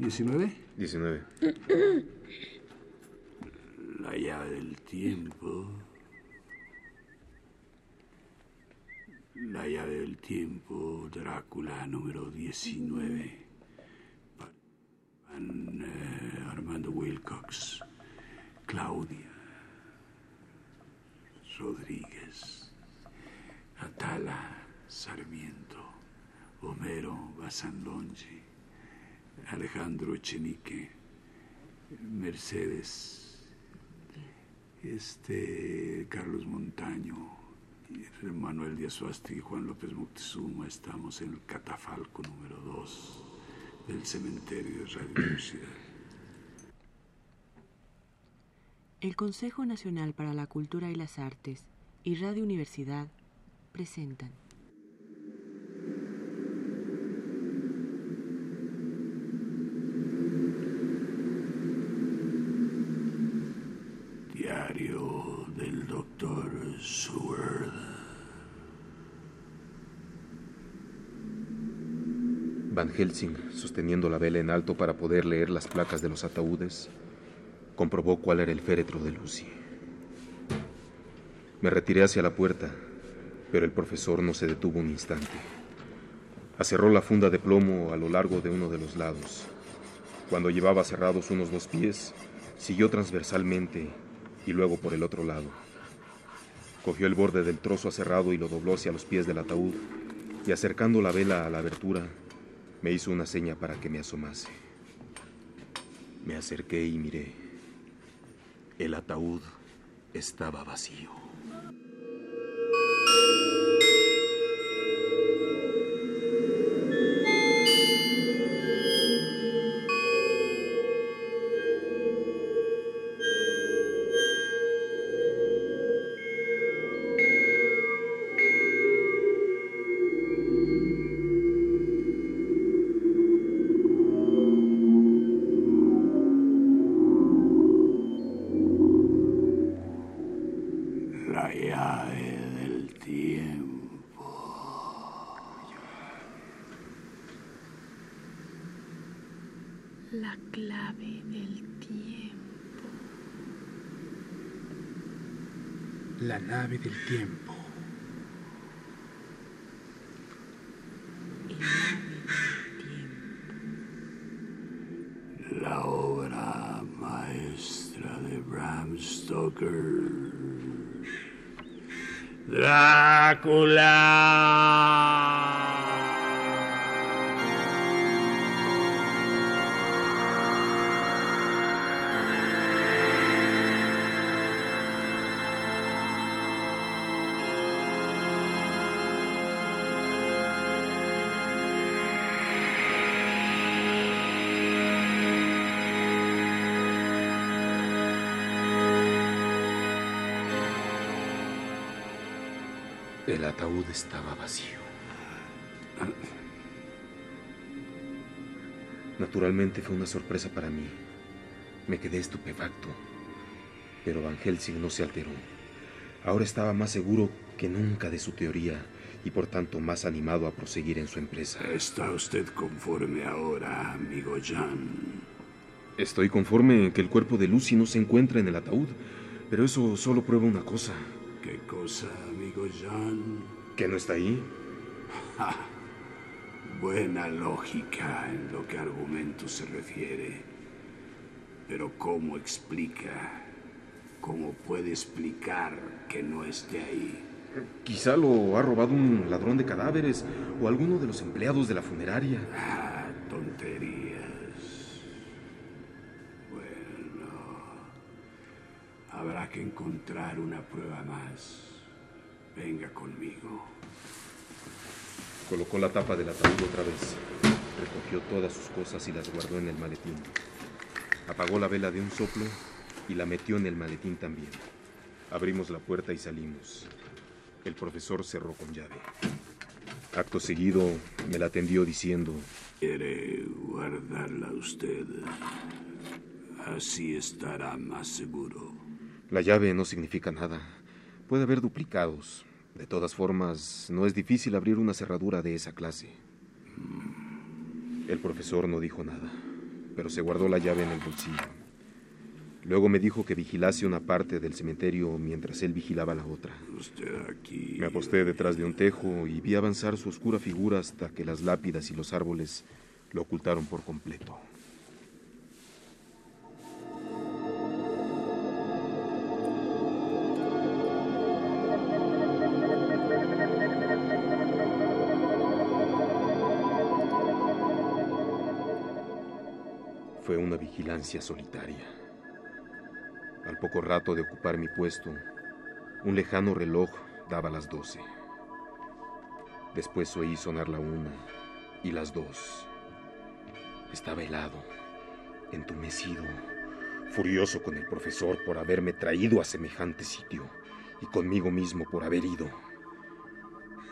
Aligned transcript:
¿19? 0.00 0.50
19. 0.78 1.22
La 4.00 4.16
llave 4.16 4.50
del 4.50 4.76
tiempo. 4.80 5.66
La 9.34 9.68
llave 9.68 10.00
del 10.00 10.16
tiempo, 10.16 11.06
Drácula 11.12 11.86
número 11.86 12.30
19. 12.30 13.46
Van, 14.38 15.84
eh, 15.84 16.44
Armando 16.48 16.90
Wilcox. 16.92 17.82
Claudia. 18.64 19.30
Rodríguez. 21.58 22.72
Atala 23.78 24.64
Sarmiento. 24.88 25.76
Homero 26.62 27.34
Basanlongi. 27.36 28.49
Alejandro 29.48 30.14
Echenique. 30.14 30.90
Mercedes. 32.02 33.46
Este 34.82 36.06
Carlos 36.08 36.46
Montaño. 36.46 37.40
Manuel 38.22 38.76
Díaz 38.76 38.94
Suasti 38.94 39.34
y 39.34 39.40
Juan 39.40 39.66
López 39.66 39.92
Moctezuma. 39.92 40.66
Estamos 40.66 41.20
en 41.22 41.34
el 41.34 41.44
catafalco 41.44 42.22
número 42.22 42.56
2 42.58 43.24
del 43.88 44.04
cementerio 44.06 44.80
de 44.80 44.86
Radio 44.86 45.10
Universidad. 45.16 45.68
El 49.00 49.16
Consejo 49.16 49.64
Nacional 49.64 50.12
para 50.12 50.34
la 50.34 50.46
Cultura 50.46 50.90
y 50.90 50.94
las 50.94 51.18
Artes 51.18 51.64
y 52.04 52.16
Radio 52.16 52.44
Universidad 52.44 53.08
presentan. 53.72 54.30
Van 72.72 72.88
Helsing, 72.88 73.52
sosteniendo 73.52 74.08
la 74.08 74.16
vela 74.16 74.38
en 74.38 74.48
alto 74.48 74.74
para 74.74 74.94
poder 74.94 75.26
leer 75.26 75.50
las 75.50 75.68
placas 75.68 76.00
de 76.00 76.08
los 76.08 76.24
ataúdes, 76.24 76.88
comprobó 77.76 78.20
cuál 78.20 78.40
era 78.40 78.50
el 78.52 78.60
féretro 78.60 78.98
de 79.00 79.12
Lucy. 79.12 79.46
Me 81.60 81.68
retiré 81.68 82.02
hacia 82.02 82.22
la 82.22 82.30
puerta, 82.30 82.70
pero 83.52 83.66
el 83.66 83.72
profesor 83.72 84.22
no 84.22 84.32
se 84.32 84.46
detuvo 84.46 84.80
un 84.80 84.88
instante. 84.88 85.26
Acerró 86.56 86.88
la 86.88 87.02
funda 87.02 87.28
de 87.28 87.38
plomo 87.38 87.92
a 87.92 87.98
lo 87.98 88.08
largo 88.08 88.40
de 88.40 88.48
uno 88.48 88.70
de 88.70 88.78
los 88.78 88.96
lados. 88.96 89.44
Cuando 90.30 90.48
llevaba 90.48 90.84
cerrados 90.84 91.30
unos 91.30 91.52
dos 91.52 91.66
pies, 91.66 92.14
siguió 92.56 92.88
transversalmente 92.88 93.90
y 94.46 94.52
luego 94.54 94.78
por 94.78 94.94
el 94.94 95.02
otro 95.02 95.24
lado. 95.24 95.69
Cogió 96.84 97.06
el 97.06 97.14
borde 97.14 97.42
del 97.42 97.58
trozo 97.58 97.88
aserrado 97.88 98.32
y 98.32 98.38
lo 98.38 98.48
dobló 98.48 98.74
hacia 98.74 98.92
los 98.92 99.04
pies 99.04 99.26
del 99.26 99.38
ataúd, 99.38 99.74
y 100.46 100.52
acercando 100.52 101.02
la 101.02 101.12
vela 101.12 101.46
a 101.46 101.50
la 101.50 101.58
abertura, 101.58 102.06
me 102.82 102.92
hizo 102.92 103.10
una 103.10 103.26
seña 103.26 103.54
para 103.54 103.74
que 103.74 103.90
me 103.90 103.98
asomase. 103.98 104.48
Me 106.24 106.36
acerqué 106.36 106.86
y 106.86 106.98
miré. 106.98 107.32
El 108.78 108.94
ataúd 108.94 109.42
estaba 110.14 110.64
vacío. 110.64 111.29
Nave 156.50 156.78
del 156.78 157.04
tiempo. 157.06 157.54
La 165.62 165.80
obra 165.84 166.82
maestra 166.98 168.18
de 168.18 168.38
Bram 168.40 168.98
Stoker. 168.98 169.84
Drácula. 172.48 174.00
Ataúd 203.60 203.84
estaba 203.90 204.34
vacío. 204.36 204.78
Naturalmente 209.18 209.82
fue 209.82 209.94
una 209.94 210.06
sorpresa 210.06 210.48
para 210.48 210.70
mí. 210.70 210.86
Me 211.86 211.98
quedé 211.98 212.18
estupefacto. 212.18 212.88
Pero 214.02 214.22
Van 214.22 214.38
Helsing 214.38 214.80
no 214.80 214.88
se 214.88 215.02
alteró. 215.02 215.30
Ahora 216.24 216.44
estaba 216.44 216.72
más 216.72 216.90
seguro 216.90 217.28
que 217.58 217.68
nunca 217.68 218.08
de 218.08 218.18
su 218.18 218.32
teoría 218.32 218.80
y 219.26 219.30
por 219.30 219.46
tanto 219.46 219.78
más 219.78 220.06
animado 220.06 220.46
a 220.46 220.52
proseguir 220.52 220.98
en 220.98 221.06
su 221.06 221.18
empresa. 221.18 221.60
¿Está 221.70 222.10
usted 222.12 222.46
conforme 222.46 223.24
ahora, 223.24 223.92
amigo 223.92 224.38
Jan? 224.42 224.88
Estoy 225.98 226.30
conforme 226.30 226.86
en 226.86 226.92
que 226.92 227.02
el 227.02 227.10
cuerpo 227.10 227.36
de 227.36 227.46
Lucy 227.46 227.76
no 227.76 227.84
se 227.84 227.98
encuentra 227.98 228.40
en 228.40 228.48
el 228.48 228.56
ataúd, 228.56 228.88
pero 229.50 229.64
eso 229.64 229.98
solo 229.98 230.22
prueba 230.22 230.46
una 230.46 230.62
cosa, 230.62 230.94
¿Qué 231.42 231.58
cosa, 231.66 232.06
amigo 232.28 232.66
Jan? 232.82 233.60
que 233.80 233.88
no 233.88 233.96
está 233.96 234.12
ahí. 234.12 234.42
Buena 236.82 237.28
lógica 237.28 238.28
en 238.28 238.52
lo 238.52 238.68
que 238.68 238.76
a 238.76 238.82
argumentos 238.82 239.52
se 239.52 239.64
refiere. 239.64 240.42
Pero 241.66 241.92
¿cómo 241.96 242.36
explica? 242.36 243.42
¿Cómo 244.20 244.52
puede 244.52 244.90
explicar 244.90 245.72
que 246.10 246.22
no 246.22 246.44
esté 246.44 246.82
ahí? 246.82 247.24
Quizá 247.84 248.18
lo 248.18 248.58
ha 248.58 248.60
robado 248.62 248.92
un 248.92 249.30
ladrón 249.30 249.56
de 249.56 249.64
cadáveres 249.64 250.26
o 250.60 250.68
alguno 250.68 250.98
de 250.98 251.06
los 251.06 251.22
empleados 251.22 251.66
de 251.66 251.74
la 251.74 251.82
funeraria. 251.82 252.38
Ah, 252.54 253.06
tonterías. 253.30 254.09
Habrá 259.20 259.48
que 259.50 259.60
encontrar 259.60 260.38
una 260.38 260.62
prueba 260.62 261.02
más. 261.02 261.60
Venga 262.56 262.88
conmigo. 262.88 263.66
Colocó 265.48 265.78
la 265.78 265.90
tapa 265.90 266.16
del 266.16 266.30
ataúd 266.30 266.62
otra 266.62 266.82
vez. 266.82 267.16
Recogió 267.78 268.20
todas 268.30 268.52
sus 268.52 268.70
cosas 268.70 269.06
y 269.08 269.12
las 269.12 269.30
guardó 269.30 269.58
en 269.58 269.68
el 269.68 269.76
maletín. 269.76 270.14
Apagó 271.28 271.58
la 271.58 271.68
vela 271.68 271.90
de 271.90 272.00
un 272.00 272.10
soplo 272.10 272.44
y 273.08 273.14
la 273.14 273.26
metió 273.26 273.58
en 273.58 273.66
el 273.66 273.76
maletín 273.76 274.16
también. 274.16 274.50
Abrimos 275.30 275.68
la 275.68 275.78
puerta 275.78 276.14
y 276.14 276.18
salimos. 276.18 276.86
El 277.64 277.74
profesor 277.74 278.24
cerró 278.24 278.54
con 278.54 278.72
llave. 278.72 278.96
Acto 280.16 280.40
seguido 280.40 280.88
me 281.30 281.38
la 281.38 281.46
atendió 281.46 281.84
diciendo, 281.84 282.34
Quiere 282.78 283.44
guardarla 283.44 284.50
usted. 284.52 285.04
Así 286.64 287.16
estará 287.16 287.76
más 287.76 288.08
seguro. 288.08 288.89
La 289.30 289.40
llave 289.40 289.72
no 289.74 289.84
significa 289.84 290.32
nada. 290.32 290.60
Puede 291.28 291.44
haber 291.44 291.60
duplicados. 291.60 292.44
De 292.74 292.86
todas 292.86 293.14
formas, 293.14 293.88
no 293.90 294.06
es 294.06 294.14
difícil 294.14 294.54
abrir 294.54 294.78
una 294.78 294.94
cerradura 294.94 295.42
de 295.42 295.54
esa 295.54 295.72
clase. 295.72 296.08
El 298.08 298.18
profesor 298.18 298.68
no 298.68 298.80
dijo 298.80 299.04
nada. 299.04 299.30
pero 299.96 300.08
se 300.08 300.20
guardó 300.20 300.48
la 300.48 300.58
llave 300.58 300.82
en 300.82 300.90
el 300.90 301.00
bolsillo. 301.00 301.36
Luego 302.64 302.88
me 302.88 302.98
dijo 302.98 303.24
que 303.24 303.34
vigilase 303.34 303.86
una 303.86 304.00
parte 304.00 304.40
del 304.40 304.54
cementerio 304.54 305.18
mientras 305.18 305.62
él 305.62 305.72
vigilaba 305.72 306.14
la 306.14 306.24
otra. 306.24 306.52
Usted 306.78 307.14
aquí. 307.28 307.76
Me 307.78 307.86
aposté 307.86 308.24
detrás 308.24 308.56
de 308.56 308.64
un 308.64 308.74
tejo 308.74 309.26
y 309.26 309.40
vi 309.40 309.54
avanzar 309.54 309.96
su 309.96 310.08
oscura 310.08 310.38
figura 310.38 310.78
hasta 310.78 311.08
que 311.10 311.24
las 311.24 311.42
lápidas 311.42 311.90
y 311.90 311.94
los 311.94 312.12
árboles 312.12 312.64
lo 313.12 313.22
ocultaron 313.22 313.66
por 313.66 313.82
completo. 313.82 314.38
Fue 330.30 330.36
una 330.36 330.56
vigilancia 330.56 331.20
solitaria. 331.20 331.84
Al 333.46 333.58
poco 333.58 333.80
rato 333.80 334.14
de 334.14 334.22
ocupar 334.22 334.58
mi 334.58 334.68
puesto, 334.68 335.12
un 336.04 336.14
lejano 336.14 336.54
reloj 336.54 336.88
daba 337.28 337.50
las 337.50 337.68
doce. 337.68 337.98
Después 339.74 340.16
oí 340.16 340.36
sonar 340.36 340.68
la 340.68 340.78
una 340.78 341.10
y 341.82 341.90
las 341.90 342.14
dos. 342.14 342.64
Estaba 343.92 344.22
helado, 344.22 344.62
entumecido, 345.50 346.22
furioso 347.08 347.60
con 347.64 347.76
el 347.76 347.86
profesor 347.86 348.38
por 348.44 348.56
haberme 348.56 348.92
traído 348.92 349.40
a 349.40 349.44
semejante 349.44 350.04
sitio 350.04 350.48
y 351.00 351.06
conmigo 351.06 351.50
mismo 351.50 351.86
por 351.90 352.04
haber 352.04 352.24
ido. 352.24 352.48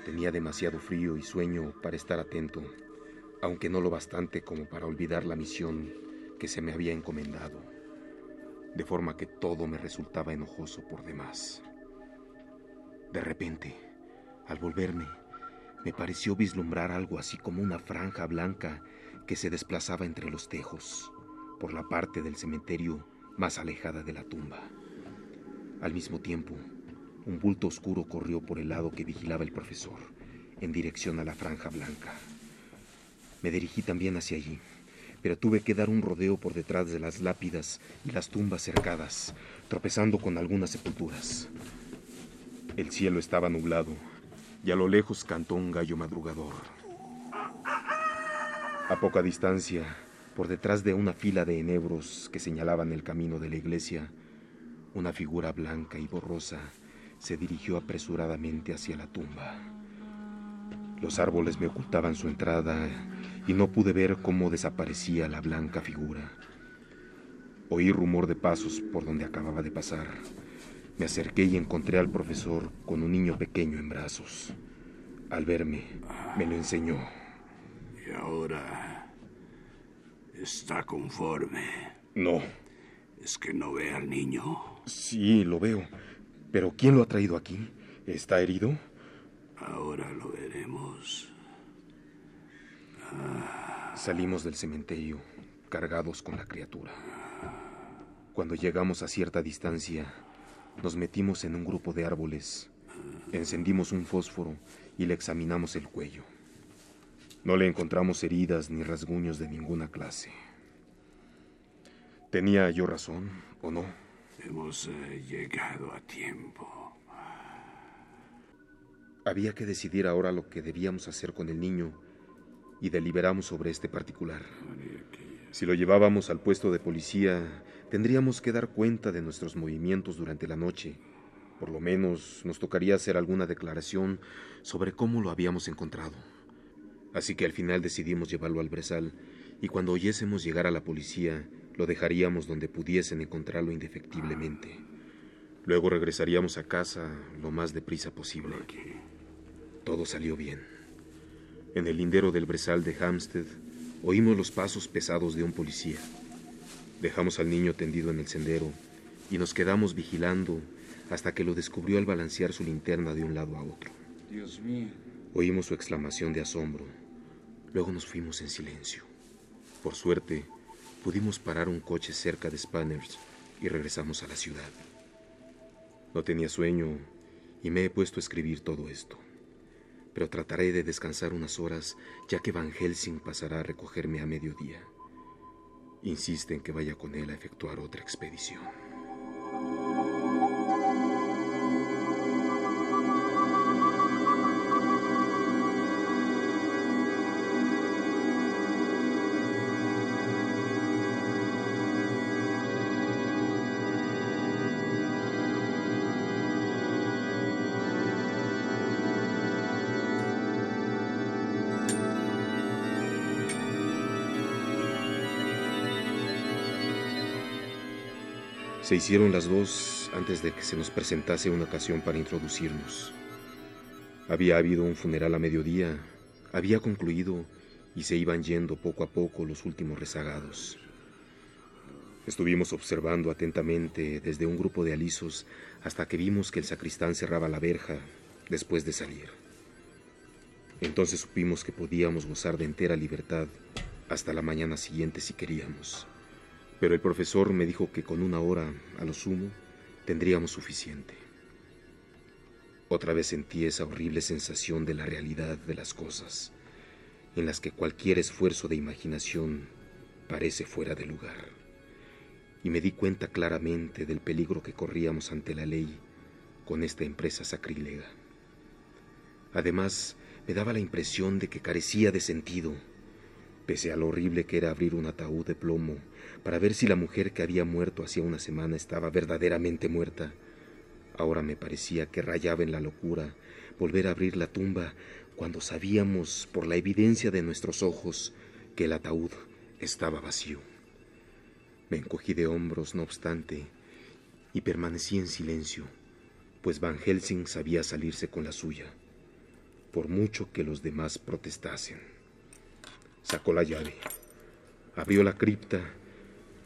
Tenía 0.05 0.31
demasiado 0.31 0.79
frío 0.79 1.17
y 1.17 1.23
sueño 1.23 1.73
para 1.83 1.97
estar 1.97 2.21
atento, 2.21 2.63
aunque 3.43 3.69
no 3.69 3.81
lo 3.81 3.91
bastante 3.91 4.43
como 4.43 4.67
para 4.67 4.87
olvidar 4.87 5.25
la 5.25 5.35
misión 5.35 6.07
que 6.39 6.49
se 6.49 6.61
me 6.61 6.73
había 6.73 6.93
encomendado, 6.93 7.61
de 8.75 8.85
forma 8.85 9.17
que 9.17 9.27
todo 9.27 9.67
me 9.67 9.79
resultaba 9.79 10.33
enojoso 10.33 10.83
por 10.89 11.05
demás. 11.05 11.63
De 13.13 13.21
repente, 13.21 13.77
al 14.47 14.59
volverme, 14.59 15.07
me 15.85 15.93
pareció 15.93 16.37
vislumbrar 16.37 16.91
algo 16.91 17.19
así 17.19 17.37
como 17.37 17.63
una 17.63 17.79
franja 17.79 18.27
blanca 18.27 18.83
que 19.27 19.37
se 19.37 19.51
desplazaba 19.51 20.07
entre 20.07 20.31
los 20.31 20.49
tejos, 20.49 21.13
por 21.59 21.73
la 21.73 21.83
parte 21.89 22.23
del 22.23 22.37
cementerio 22.37 23.07
más 23.37 23.59
alejada 23.59 24.03
de 24.03 24.13
la 24.13 24.25
tumba. 24.25 24.61
Al 25.81 25.93
mismo 25.93 26.21
tiempo, 26.21 26.55
un 27.27 27.39
bulto 27.39 27.67
oscuro 27.67 28.05
corrió 28.05 28.41
por 28.41 28.59
el 28.59 28.69
lado 28.69 28.91
que 28.91 29.05
vigilaba 29.05 29.45
el 29.45 29.53
profesor, 29.53 29.99
en 30.61 30.73
dirección 30.73 31.21
a 31.21 31.25
la 31.25 31.35
franja 31.35 31.69
blanca. 31.69 32.15
Me 33.43 33.51
dirigí 33.51 33.83
también 33.83 34.17
hacia 34.17 34.37
allí, 34.37 34.59
pero 35.23 35.37
tuve 35.37 35.61
que 35.61 35.75
dar 35.75 35.89
un 35.89 36.03
rodeo 36.03 36.37
por 36.37 36.55
detrás 36.55 36.91
de 36.91 37.01
las 37.01 37.21
lápidas 37.21 37.81
y 38.05 38.13
las 38.13 38.29
tumbas 38.29 38.63
cercadas, 38.63 39.35
tropezando 39.69 40.19
con 40.19 40.39
algunas 40.39 40.71
sepulturas. 40.71 41.49
El 42.77 42.91
cielo 42.91 43.19
estaba 43.19 43.49
nublado 43.49 43.93
y 44.65 44.71
a 44.71 44.77
lo 44.77 44.89
lejos 44.89 45.25
cantó 45.25 45.55
un 45.55 45.73
gallo 45.73 45.97
madrugador. 45.97 46.55
A 48.89 48.99
poca 49.01 49.23
distancia, 49.23 49.85
por 50.37 50.49
detrás 50.49 50.85
de 50.85 50.95
una 50.95 51.13
fila 51.13 51.45
de 51.45 51.59
enebros 51.59 52.31
que 52.33 52.39
señalaban 52.39 52.93
el 52.93 53.03
camino 53.03 53.39
de 53.39 53.51
la 53.51 53.57
iglesia, 53.57 54.11
una 54.95 55.13
figura 55.13 55.53
blanca 55.53 55.99
y 55.99 56.07
borrosa 56.07 56.59
se 57.19 57.37
dirigió 57.37 57.77
apresuradamente 57.77 58.73
hacia 58.73 58.97
la 58.97 59.07
tumba. 59.07 59.59
Los 61.01 61.19
árboles 61.19 61.61
me 61.61 61.69
ocultaban 61.69 62.15
su 62.15 62.29
entrada 62.29 62.89
y 63.47 63.53
no 63.53 63.71
pude 63.71 63.93
ver 63.93 64.17
cómo 64.21 64.51
desaparecía 64.51 65.29
la 65.29 65.41
blanca 65.41 65.81
figura. 65.81 66.33
Oí 67.71 67.93
rumor 67.93 68.27
de 68.27 68.35
pasos 68.35 68.81
por 68.81 69.05
donde 69.05 69.25
acababa 69.25 69.63
de 69.63 69.71
pasar. 69.71 70.07
Me 70.99 71.05
acerqué 71.05 71.45
y 71.45 71.57
encontré 71.57 71.99
al 71.99 72.11
profesor 72.11 72.73
con 72.85 73.03
un 73.03 73.13
niño 73.13 73.39
pequeño 73.39 73.79
en 73.79 73.89
brazos. 73.89 74.53
Al 75.31 75.45
verme, 75.45 75.85
me 76.37 76.47
lo 76.47 76.55
enseñó. 76.55 76.97
Y 78.07 78.11
ahora. 78.13 79.15
¿Está 80.35 80.83
conforme? 80.85 81.63
No. 82.15 82.41
¿Es 83.23 83.39
que 83.39 83.53
no 83.53 83.75
ve 83.75 83.93
al 83.93 84.09
niño? 84.09 84.83
Sí, 84.87 85.45
lo 85.45 85.61
veo. 85.61 85.87
Pero 86.51 86.75
¿quién 86.77 86.97
lo 86.97 87.03
ha 87.03 87.09
traído 87.09 87.37
aquí? 87.37 87.71
¿Está 88.07 88.41
herido? 88.41 88.77
Ahora 89.61 90.11
lo 90.13 90.31
veremos. 90.31 91.29
Salimos 93.95 94.45
del 94.45 94.55
cementerio, 94.55 95.19
cargados 95.69 96.23
con 96.23 96.37
la 96.37 96.45
criatura. 96.45 96.93
Cuando 98.35 98.55
llegamos 98.55 99.03
a 99.03 99.09
cierta 99.09 99.43
distancia, 99.43 100.07
nos 100.83 100.95
metimos 100.95 101.45
en 101.45 101.55
un 101.55 101.65
grupo 101.65 101.93
de 101.93 102.05
árboles, 102.05 102.71
encendimos 103.33 103.91
un 103.93 104.07
fósforo 104.07 104.57
y 104.97 105.07
le 105.07 105.15
examinamos 105.15 105.75
el 105.75 105.89
cuello. 105.89 106.23
No 107.45 107.57
le 107.57 107.67
encontramos 107.67 108.23
heridas 108.23 108.71
ni 108.71 108.83
rasguños 108.83 109.39
de 109.39 109.49
ninguna 109.49 109.89
clase. 109.89 110.31
¿Tenía 112.31 112.71
yo 112.71 112.87
razón 112.87 113.31
o 113.63 113.71
no? 113.71 113.85
Hemos 114.45 114.87
eh, 114.89 115.25
llegado 115.27 115.93
a 115.93 116.01
tiempo. 116.01 116.88
Había 119.29 119.55
que 119.55 119.67
decidir 119.67 120.07
ahora 120.07 120.33
lo 120.33 120.49
que 120.49 120.63
debíamos 120.63 121.07
hacer 121.07 121.35
con 121.35 121.51
el 121.51 121.61
niño 121.61 121.93
y 122.81 122.89
deliberamos 122.89 123.45
sobre 123.45 123.69
este 123.69 123.87
particular. 123.87 124.41
Si 125.51 125.67
lo 125.67 125.75
llevábamos 125.75 126.31
al 126.31 126.41
puesto 126.41 126.73
de 126.73 126.79
policía, 126.79 127.63
tendríamos 127.91 128.41
que 128.41 128.53
dar 128.53 128.69
cuenta 128.69 129.13
de 129.13 129.21
nuestros 129.21 129.55
movimientos 129.55 130.17
durante 130.17 130.49
la 130.49 130.57
noche. 130.57 130.97
Por 131.61 131.69
lo 131.69 131.79
menos 131.79 132.41
nos 132.47 132.59
tocaría 132.59 132.95
hacer 132.95 133.19
alguna 133.19 133.45
declaración 133.45 134.19
sobre 134.63 134.93
cómo 134.93 135.21
lo 135.21 135.29
habíamos 135.29 135.69
encontrado. 135.69 136.17
Así 137.13 137.35
que 137.35 137.45
al 137.45 137.53
final 137.53 137.83
decidimos 137.83 138.31
llevarlo 138.31 138.61
al 138.61 138.71
brezal 138.71 139.13
y 139.61 139.69
cuando 139.69 139.93
oyésemos 139.93 140.43
llegar 140.43 140.67
a 140.67 140.71
la 140.71 140.85
policía, 140.85 141.47
lo 141.75 141.85
dejaríamos 141.85 142.47
donde 142.47 142.71
pudiesen 142.71 143.21
encontrarlo 143.21 143.73
indefectiblemente. 143.73 144.79
Luego 145.67 145.91
regresaríamos 145.91 146.57
a 146.57 146.65
casa 146.65 147.11
lo 147.43 147.51
más 147.51 147.75
deprisa 147.75 148.11
posible. 148.11 148.57
Todo 149.85 150.07
salió 150.07 150.37
bien. 150.37 150.61
En 151.75 151.87
el 151.87 151.97
lindero 151.97 152.33
del 152.33 152.47
brezal 152.47 152.85
de 152.85 152.97
Hampstead, 152.99 153.47
oímos 154.03 154.37
los 154.37 154.51
pasos 154.51 154.89
pesados 154.89 155.35
de 155.35 155.43
un 155.43 155.53
policía. 155.53 155.99
Dejamos 157.01 157.39
al 157.39 157.49
niño 157.49 157.75
tendido 157.75 158.11
en 158.11 158.19
el 158.19 158.27
sendero 158.27 158.71
y 159.31 159.39
nos 159.39 159.55
quedamos 159.55 159.95
vigilando 159.95 160.61
hasta 161.11 161.35
que 161.35 161.45
lo 161.45 161.55
descubrió 161.55 161.99
al 161.99 162.07
balancear 162.07 162.53
su 162.53 162.65
linterna 162.65 163.15
de 163.15 163.25
un 163.25 163.35
lado 163.35 163.57
a 163.57 163.63
otro. 163.63 163.91
Dios 164.31 164.61
mío. 164.61 164.89
Oímos 165.35 165.67
su 165.67 165.75
exclamación 165.75 166.33
de 166.33 166.41
asombro. 166.41 166.87
Luego 167.73 167.93
nos 167.93 168.07
fuimos 168.07 168.41
en 168.41 168.49
silencio. 168.49 169.05
Por 169.83 169.95
suerte, 169.95 170.45
pudimos 171.05 171.39
parar 171.39 171.69
un 171.69 171.81
coche 171.81 172.13
cerca 172.13 172.51
de 172.51 172.59
Spanners 172.59 173.19
y 173.61 173.69
regresamos 173.69 174.23
a 174.23 174.29
la 174.29 174.37
ciudad. 174.37 174.71
No 176.15 176.25
tenía 176.25 176.49
sueño 176.49 176.99
y 177.63 177.71
me 177.71 177.85
he 177.85 177.91
puesto 177.91 178.19
a 178.19 178.23
escribir 178.23 178.61
todo 178.61 178.89
esto. 178.89 179.19
Pero 180.19 180.31
trataré 180.31 180.73
de 180.73 180.83
descansar 180.83 181.33
unas 181.33 181.61
horas 181.61 181.97
ya 182.29 182.41
que 182.41 182.51
Van 182.51 182.73
Helsing 182.73 183.21
pasará 183.21 183.61
a 183.61 183.63
recogerme 183.63 184.21
a 184.21 184.27
mediodía. 184.27 184.83
Insiste 186.03 186.55
en 186.55 186.61
que 186.61 186.73
vaya 186.73 186.97
con 186.97 187.15
él 187.15 187.31
a 187.31 187.35
efectuar 187.35 187.79
otra 187.79 188.03
expedición. 188.03 188.88
Se 218.89 218.97
hicieron 218.97 219.33
las 219.33 219.47
dos 219.47 220.11
antes 220.15 220.43
de 220.43 220.51
que 220.51 220.63
se 220.63 220.75
nos 220.75 220.89
presentase 220.89 221.51
una 221.51 221.65
ocasión 221.65 222.01
para 222.01 222.17
introducirnos. 222.17 223.13
Había 224.31 224.57
habido 224.57 224.83
un 224.83 224.97
funeral 224.97 225.35
a 225.35 225.39
mediodía, 225.39 225.99
había 226.55 226.81
concluido 226.81 227.45
y 227.95 228.05
se 228.05 228.17
iban 228.17 228.43
yendo 228.43 228.77
poco 228.77 229.05
a 229.05 229.13
poco 229.13 229.45
los 229.45 229.67
últimos 229.67 229.99
rezagados. 229.99 230.79
Estuvimos 232.27 232.73
observando 232.73 233.31
atentamente 233.31 234.21
desde 234.21 234.47
un 234.47 234.57
grupo 234.57 234.83
de 234.87 234.95
alisos 234.95 235.45
hasta 235.85 236.09
que 236.09 236.17
vimos 236.17 236.51
que 236.51 236.61
el 236.61 236.65
sacristán 236.65 237.15
cerraba 237.15 237.51
la 237.51 237.61
verja 237.61 237.99
después 238.49 238.87
de 238.87 238.95
salir. 238.95 239.29
Entonces 240.81 241.21
supimos 241.21 241.63
que 241.63 241.73
podíamos 241.73 242.25
gozar 242.25 242.57
de 242.57 242.65
entera 242.65 242.97
libertad 242.97 243.49
hasta 244.09 244.33
la 244.33 244.41
mañana 244.41 244.79
siguiente 244.79 245.21
si 245.21 245.35
queríamos. 245.35 246.07
Pero 246.81 246.95
el 246.95 247.01
profesor 247.01 247.53
me 247.53 247.67
dijo 247.67 247.91
que 247.91 248.03
con 248.03 248.23
una 248.23 248.41
hora, 248.41 248.73
a 248.99 249.05
lo 249.05 249.13
sumo, 249.13 249.51
tendríamos 250.05 250.53
suficiente. 250.53 251.15
Otra 252.89 253.13
vez 253.13 253.27
sentí 253.27 253.67
esa 253.67 253.85
horrible 253.85 254.21
sensación 254.21 254.85
de 254.87 254.95
la 254.95 255.05
realidad 255.05 255.59
de 255.59 255.75
las 255.75 255.93
cosas, 255.93 256.53
en 257.37 257.47
las 257.47 257.61
que 257.61 257.73
cualquier 257.73 258.19
esfuerzo 258.19 258.69
de 258.69 258.77
imaginación 258.77 259.69
parece 260.29 260.65
fuera 260.65 260.95
de 260.95 261.05
lugar. 261.05 261.51
Y 262.63 262.71
me 262.71 262.81
di 262.81 262.93
cuenta 262.93 263.29
claramente 263.29 264.07
del 264.07 264.21
peligro 264.21 264.63
que 264.63 264.73
corríamos 264.73 265.33
ante 265.33 265.55
la 265.55 265.67
ley 265.67 265.99
con 266.65 266.83
esta 266.83 267.05
empresa 267.05 267.45
sacrílega. 267.45 268.07
Además, 269.53 270.17
me 270.47 270.55
daba 270.55 270.73
la 270.73 270.79
impresión 270.79 271.39
de 271.39 271.49
que 271.49 271.61
carecía 271.61 272.13
de 272.13 272.21
sentido, 272.21 272.75
pese 273.67 273.93
a 273.93 273.97
lo 273.97 274.09
horrible 274.09 274.47
que 274.47 274.57
era 274.57 274.71
abrir 274.71 274.95
un 274.95 275.07
ataúd 275.07 275.47
de 275.47 275.55
plomo 275.55 275.99
para 276.43 276.59
ver 276.59 276.75
si 276.75 276.87
la 276.87 276.97
mujer 276.97 277.33
que 277.33 277.43
había 277.43 277.65
muerto 277.65 278.03
hacía 278.03 278.23
una 278.23 278.39
semana 278.39 278.77
estaba 278.77 279.11
verdaderamente 279.11 279.89
muerta. 279.89 280.33
Ahora 281.17 281.43
me 281.43 281.57
parecía 281.57 282.07
que 282.07 282.23
rayaba 282.23 282.63
en 282.63 282.73
la 282.73 282.81
locura 282.81 283.35
volver 283.79 284.07
a 284.07 284.11
abrir 284.11 284.37
la 284.37 284.47
tumba 284.47 284.95
cuando 285.37 285.61
sabíamos 285.61 286.49
por 286.53 286.67
la 286.67 286.77
evidencia 286.77 287.31
de 287.31 287.43
nuestros 287.43 287.83
ojos 287.83 288.33
que 288.77 288.85
el 288.85 288.93
ataúd 288.93 289.31
estaba 289.81 290.21
vacío. 290.21 290.61
Me 291.91 291.97
encogí 291.97 292.35
de 292.35 292.47
hombros, 292.47 292.95
no 292.95 293.03
obstante, 293.03 293.67
y 294.53 294.61
permanecí 294.61 295.19
en 295.19 295.29
silencio, 295.29 295.85
pues 296.63 296.81
Van 296.81 296.99
Helsing 296.99 297.47
sabía 297.47 297.83
salirse 297.83 298.29
con 298.29 298.45
la 298.45 298.53
suya, 298.53 298.87
por 299.93 300.09
mucho 300.09 300.53
que 300.53 300.65
los 300.65 300.83
demás 300.83 301.19
protestasen. 301.19 301.99
Sacó 303.23 303.53
la 303.53 303.63
llave, 303.63 303.95
abrió 304.97 305.23
la 305.23 305.37
cripta 305.37 305.95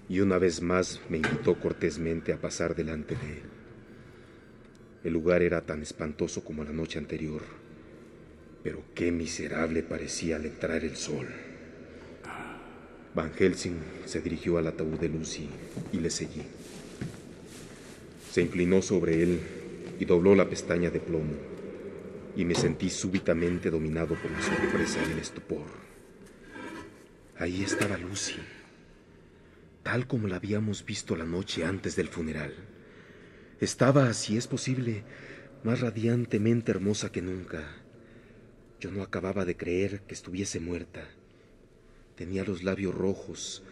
y 0.09 0.21
una 0.21 0.38
vez 0.38 0.62
más 0.62 1.00
me 1.09 1.18
invitó 1.18 1.59
cortésmente 1.59 2.32
a 2.32 2.40
pasar 2.40 2.75
delante 2.75 3.14
de 3.14 3.32
él. 3.32 3.42
El 5.04 5.12
lugar 5.12 5.42
era 5.42 5.62
tan 5.62 5.82
espantoso 5.82 6.44
como 6.44 6.64
la 6.64 6.73
noche 6.73 6.99
anterior, 6.99 7.42
pero 8.62 8.82
qué 8.94 9.11
miserable 9.11 9.82
parecía 9.82 10.37
al 10.37 10.47
entrar 10.47 10.85
el 10.85 10.97
sol. 10.97 11.26
Van 13.14 13.32
Helsing 13.32 13.76
se 14.06 14.21
dirigió 14.21 14.59
al 14.59 14.66
ataúd 14.68 14.99
de 14.99 15.09
Lucy 15.09 15.49
y 15.92 15.99
le 15.99 16.11
seguí. 16.11 16.42
Se 18.30 18.42
inclinó 18.42 18.80
sobre 18.80 19.23
él 19.23 19.40
y 19.99 20.04
dobló 20.04 20.35
la 20.35 20.49
pestaña 20.49 20.90
de 20.90 21.00
plomo, 21.00 21.35
y 22.35 22.44
me 22.44 22.54
sentí 22.54 22.88
súbitamente 22.88 23.71
dominado 23.71 24.14
por 24.14 24.30
la 24.30 24.40
sorpresa 24.40 24.99
y 25.06 25.12
el 25.12 25.18
estupor. 25.18 25.66
Ahí 27.38 27.62
estaba 27.62 27.99
Lucy 27.99 28.40
tal 29.83 30.07
como 30.07 30.29
la 30.29 30.37
habíamos 30.37 30.85
visto 30.85 31.17
la 31.17 31.25
noche 31.25 31.65
antes 31.65 31.97
del 31.97 32.09
funeral. 32.09 32.55
Estaba, 33.61 34.12
si 34.15 34.37
es 34.37 34.47
posible, 34.47 35.05
más 35.65 35.81
radiantemente 35.81 36.71
hermosa 36.71 37.11
que 37.11 37.23
nunca. 37.23 37.62
Yo 38.81 38.91
no 38.91 39.03
acababa 39.03 39.45
de 39.45 39.57
creer 39.57 40.03
que 40.03 40.15
estuviese 40.15 40.61
muerta. 40.61 41.09
Tenía 42.17 42.45
los 42.45 42.62
labios 42.62 42.95
rojos, 42.95 43.62